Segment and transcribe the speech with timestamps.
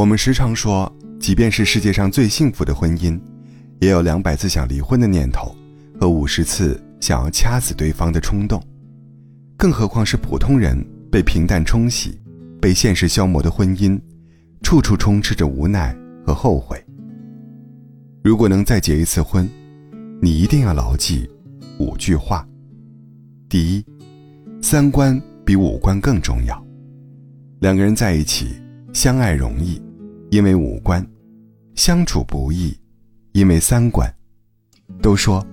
[0.00, 3.20] 我们时常说，即便是世界上最幸福的婚姻，
[3.80, 5.54] 也有两百次想离婚的念头，
[6.00, 8.62] 和五十次想要掐死对方的冲动。
[9.58, 10.82] 更何况是普通人
[11.12, 12.18] 被平淡冲洗、
[12.62, 14.00] 被现实消磨的婚姻，
[14.62, 16.82] 处处充斥着无奈和后悔。
[18.24, 19.46] 如果能再结一次婚，
[20.22, 21.28] 你一定要牢记
[21.78, 22.48] 五句话：
[23.50, 23.84] 第一，
[24.62, 26.58] 三观比五官更重要。
[27.60, 28.54] 两个人在一起，
[28.94, 29.78] 相爱容易，
[30.30, 31.02] 因为五官；
[31.74, 32.76] 相处不易，
[33.32, 34.12] 因为三观。
[35.02, 35.44] 都说，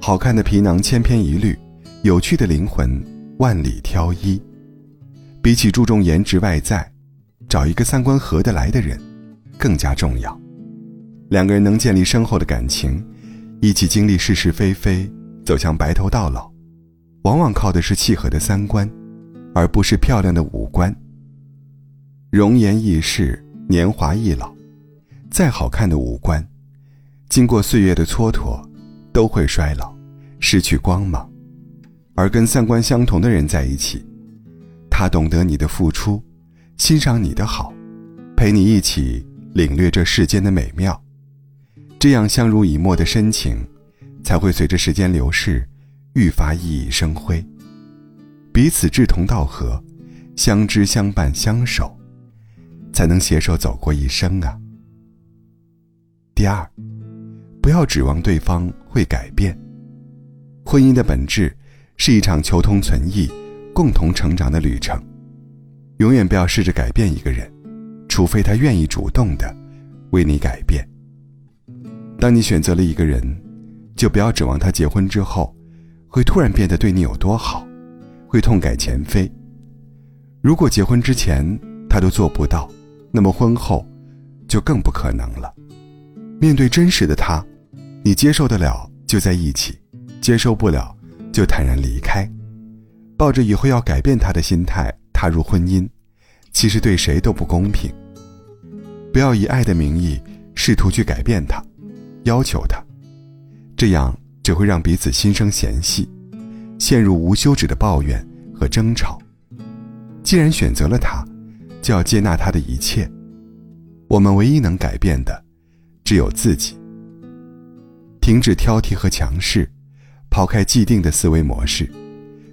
[0.00, 1.58] 好看的皮囊千篇一律，
[2.02, 3.02] 有趣的灵魂
[3.38, 4.40] 万里挑一。
[5.42, 6.92] 比起注重颜值外在，
[7.48, 9.00] 找一个三观合得来的人，
[9.58, 10.38] 更加重要。
[11.30, 13.02] 两个人能建立深厚的感情，
[13.62, 15.10] 一起经历是是非非，
[15.42, 16.52] 走向白头到老，
[17.22, 18.88] 往往靠的是契合的三观，
[19.54, 20.94] 而不是漂亮的五官。
[22.30, 23.41] 容颜易逝，
[23.72, 24.54] 年华易老，
[25.30, 26.46] 再好看的五官，
[27.30, 28.62] 经过岁月的蹉跎，
[29.14, 29.96] 都会衰老，
[30.40, 31.26] 失去光芒。
[32.14, 34.04] 而跟三观相同的人在一起，
[34.90, 36.22] 他懂得你的付出，
[36.76, 37.72] 欣赏你的好，
[38.36, 41.02] 陪你一起领略这世间的美妙，
[41.98, 43.56] 这样相濡以沫的深情，
[44.22, 45.66] 才会随着时间流逝，
[46.12, 47.42] 愈发熠熠生辉。
[48.52, 49.82] 彼此志同道合，
[50.36, 51.90] 相知相伴相守。
[52.92, 54.58] 才能携手走过一生啊。
[56.34, 56.68] 第二，
[57.60, 59.56] 不要指望对方会改变。
[60.64, 61.54] 婚姻的本质
[61.96, 63.30] 是一场求同存异、
[63.74, 65.00] 共同成长的旅程。
[65.98, 67.48] 永远不要试着改变一个人，
[68.08, 69.54] 除非他愿意主动的
[70.10, 70.84] 为你改变。
[72.18, 73.22] 当你选择了一个人，
[73.94, 75.54] 就不要指望他结婚之后
[76.08, 77.64] 会突然变得对你有多好，
[78.26, 79.30] 会痛改前非。
[80.40, 81.46] 如果结婚之前
[81.88, 82.68] 他都做不到，
[83.14, 83.86] 那么婚后，
[84.48, 85.52] 就更不可能了。
[86.40, 87.44] 面对真实的他，
[88.02, 89.78] 你接受得了就在一起，
[90.20, 90.96] 接受不了
[91.30, 92.26] 就坦然离开。
[93.18, 95.86] 抱着以后要改变他的心态踏入婚姻，
[96.52, 97.92] 其实对谁都不公平。
[99.12, 100.18] 不要以爱的名义
[100.54, 101.62] 试图去改变他，
[102.24, 102.82] 要求他，
[103.76, 106.08] 这样只会让彼此心生嫌隙，
[106.78, 109.18] 陷入无休止的抱怨和争吵。
[110.22, 111.22] 既然选择了他。
[111.82, 113.10] 就要接纳他的一切。
[114.08, 115.44] 我们唯一能改变的，
[116.04, 116.78] 只有自己。
[118.20, 119.68] 停止挑剔和强势，
[120.30, 121.90] 抛开既定的思维模式，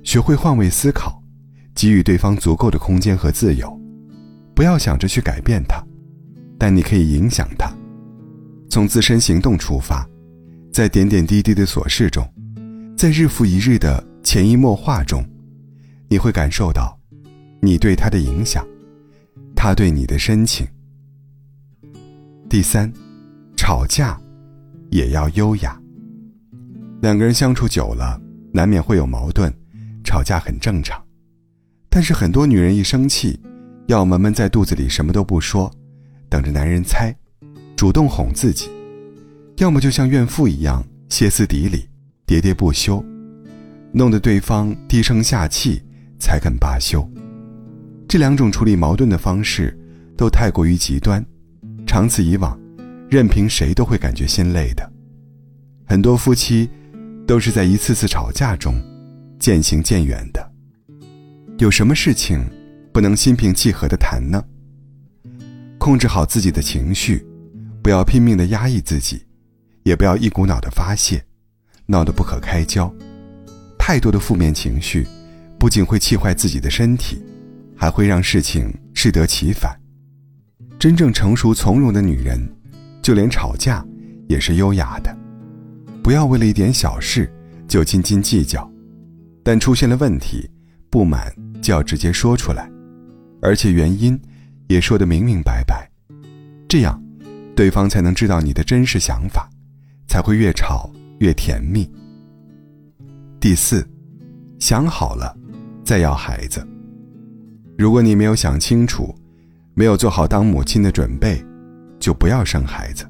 [0.04, 1.22] 学会换位思考，
[1.76, 3.80] 给予对方足够的空间和自由。
[4.56, 5.82] 不要想着去改变他，
[6.58, 7.72] 但你可以影响他。
[8.70, 10.08] 从自身行动出发，
[10.72, 12.28] 在点点滴滴的琐事中，
[12.98, 15.24] 在日复一日的潜移默化中，
[16.10, 16.98] 你会感受到
[17.62, 18.66] 你对他的影响。
[19.62, 20.66] 他对你的深情。
[22.50, 22.90] 第三，
[23.58, 24.18] 吵架
[24.90, 25.78] 也要优雅。
[27.02, 28.18] 两个人相处久了，
[28.54, 29.54] 难免会有矛盾，
[30.02, 30.98] 吵架很正常。
[31.90, 33.38] 但是很多女人一生气，
[33.88, 35.70] 要么闷在肚子里什么都不说，
[36.30, 37.14] 等着男人猜，
[37.76, 38.70] 主动哄自己；
[39.58, 41.90] 要么就像怨妇一样歇斯底里，
[42.26, 43.04] 喋喋不休，
[43.92, 45.84] 弄得对方低声下气
[46.18, 47.06] 才肯罢休。
[48.10, 49.78] 这两种处理矛盾的方式，
[50.18, 51.24] 都太过于极端，
[51.86, 52.60] 长此以往，
[53.08, 54.92] 任凭谁都会感觉心累的。
[55.86, 56.68] 很多夫妻，
[57.28, 58.74] 都是在一次次吵架中，
[59.38, 60.52] 渐行渐远的。
[61.60, 62.44] 有什么事情，
[62.92, 64.44] 不能心平气和的谈呢？
[65.78, 67.24] 控制好自己的情绪，
[67.84, 69.22] 不要拼命的压抑自己，
[69.84, 71.24] 也不要一股脑的发泄，
[71.86, 72.92] 闹得不可开交。
[73.78, 75.06] 太多的负面情绪，
[75.60, 77.24] 不仅会气坏自己的身体。
[77.80, 79.74] 还会让事情适得其反。
[80.78, 82.38] 真正成熟从容的女人，
[83.02, 83.86] 就连吵架
[84.28, 85.18] 也是优雅的。
[86.04, 87.32] 不要为了一点小事
[87.70, 88.70] 就斤斤计较，
[89.44, 90.50] 但出现了问题，
[90.90, 92.70] 不满就要直接说出来，
[93.42, 94.20] 而且原因
[94.68, 95.90] 也说得明明白白，
[96.68, 97.02] 这样
[97.56, 99.50] 对方才能知道你的真实想法，
[100.06, 100.90] 才会越吵
[101.20, 101.90] 越甜蜜。
[103.40, 103.88] 第四，
[104.60, 105.34] 想好了
[105.84, 106.66] 再要孩子。
[107.80, 109.16] 如果你没有想清楚，
[109.74, 111.42] 没有做好当母亲的准备，
[111.98, 113.10] 就不要生孩子。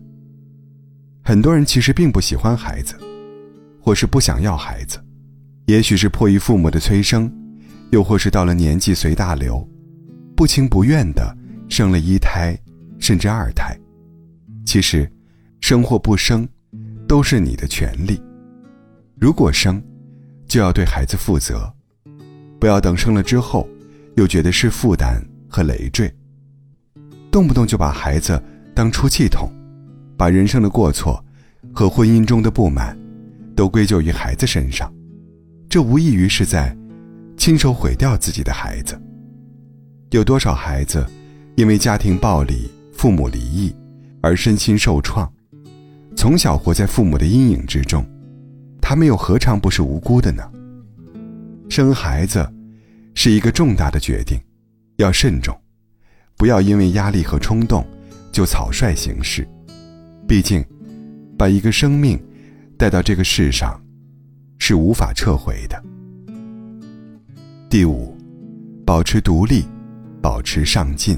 [1.24, 2.94] 很多人其实并不喜欢孩子，
[3.81, 5.04] 或是不想要孩子，
[5.66, 7.33] 也许是迫于父母的催生，
[7.89, 9.68] 又或是到了年纪随大流，
[10.36, 11.36] 不情不愿的
[11.68, 12.56] 生了一胎，
[13.00, 13.75] 甚至二胎。
[14.68, 15.12] 其实，
[15.62, 16.48] 生或不生，
[17.07, 18.21] 都是你的权利。
[19.19, 19.81] 如果生，
[20.45, 21.74] 就要对孩子负责，
[22.60, 23.68] 不要等生了之后。
[24.19, 26.13] 又觉得是负担和累赘。
[27.31, 28.42] 动不动就把孩子
[28.75, 29.50] 当出气筒，
[30.18, 31.24] 把人生的过错
[31.74, 32.98] 和婚姻中的不满
[33.56, 34.94] 都归咎于孩子身上，
[35.69, 36.75] 这无异于是在
[37.38, 39.01] 亲手毁掉自己的孩子。
[40.10, 41.06] 有多少孩子
[41.56, 43.74] 因为家庭暴力、父母离异
[44.21, 45.31] 而身心受创，
[46.13, 48.06] 从小活在父母的阴影之中，
[48.81, 50.44] 他们又何尝不是无辜的呢？
[51.69, 52.45] 生孩子
[53.21, 54.39] 是一个重大的决定，
[54.95, 55.54] 要慎重，
[56.38, 57.86] 不要因为压力和冲动
[58.31, 59.45] 就草率行事。
[60.25, 60.66] 毕竟，
[61.38, 62.18] 把一个生命
[62.77, 63.77] 带到这个世上
[64.57, 65.83] 是无法撤回的。
[67.69, 68.16] 第五，
[68.86, 69.66] 保持独立。
[70.21, 71.18] 保持上进。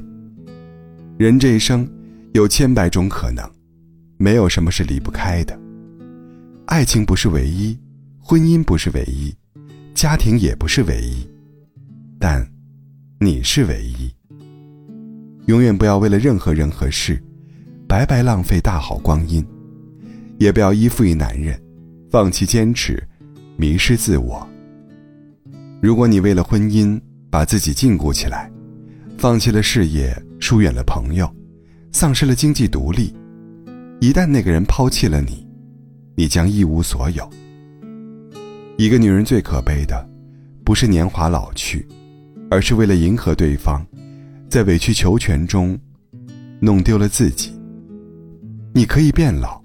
[1.20, 1.88] 人这一生
[2.34, 3.48] 有千百种可能，
[4.18, 5.56] 没有什么是离不开的。
[6.66, 7.78] 爱情不是唯一，
[8.20, 9.36] 婚姻不是唯一，
[9.94, 11.28] 家庭也不是唯一，
[12.22, 12.48] 但
[13.20, 14.14] 你是唯一。
[15.48, 17.20] 永远不要为了任何人和事
[17.88, 19.44] 白白浪费大好光阴，
[20.38, 21.60] 也不要依附于男人，
[22.12, 23.02] 放弃坚持，
[23.58, 24.48] 迷失自我。
[25.82, 27.02] 如果你为了婚姻
[27.32, 28.52] 把自己禁锢起来，
[29.18, 31.28] 放弃了事业，疏远了朋友，
[31.92, 33.12] 丧失了经济独立。
[34.00, 35.44] 一旦那个人抛弃了你，
[36.16, 37.28] 你将一无所有。
[38.78, 40.08] 一个女人最可悲的，
[40.64, 41.86] 不是年华老去，
[42.52, 43.82] 而是为了迎合对方，
[44.50, 45.80] 在委曲求全中，
[46.60, 47.58] 弄丢了自己。
[48.74, 49.64] 你可以变老，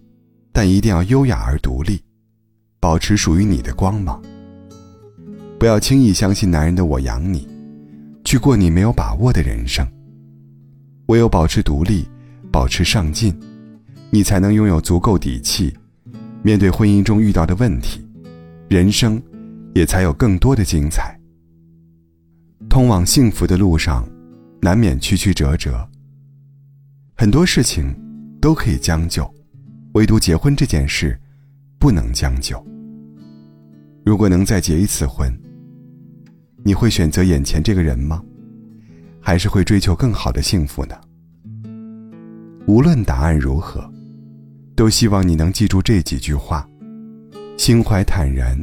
[0.53, 2.01] 但一定要优雅而独立，
[2.79, 4.23] 保持属于你的光芒。
[5.59, 7.49] 不要轻易相信男人的“我养你”。
[8.25, 9.85] 去过你没有把握的人生。
[11.07, 12.09] 唯有保持独立，
[12.53, 13.37] 保持上进，
[14.11, 15.75] 你才能拥有足够底气，
[16.41, 18.07] 面对婚姻中遇到的问题，
[18.69, 19.21] 人生
[19.75, 21.19] 也才有更多的精彩。
[22.77, 24.07] 通往幸福的路上，
[24.61, 25.89] 难免曲曲折折。
[27.17, 27.91] 很多事情
[28.39, 29.27] 都可以将就，
[29.95, 31.19] 唯独结婚这件事
[31.79, 32.63] 不能将就。
[34.05, 35.35] 如果能再结一次婚，
[36.65, 38.23] 你会选择眼前这个人吗？
[39.23, 40.95] 还是会追求更好的幸福呢？
[42.67, 43.91] 无论答案如何，
[44.75, 46.69] 都希望你能记住这几句话：
[47.57, 48.55] 心怀坦然，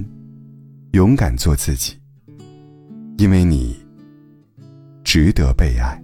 [0.91, 1.95] 勇敢做自己，
[3.17, 3.82] 因为你
[5.13, 6.01] 值得被爱。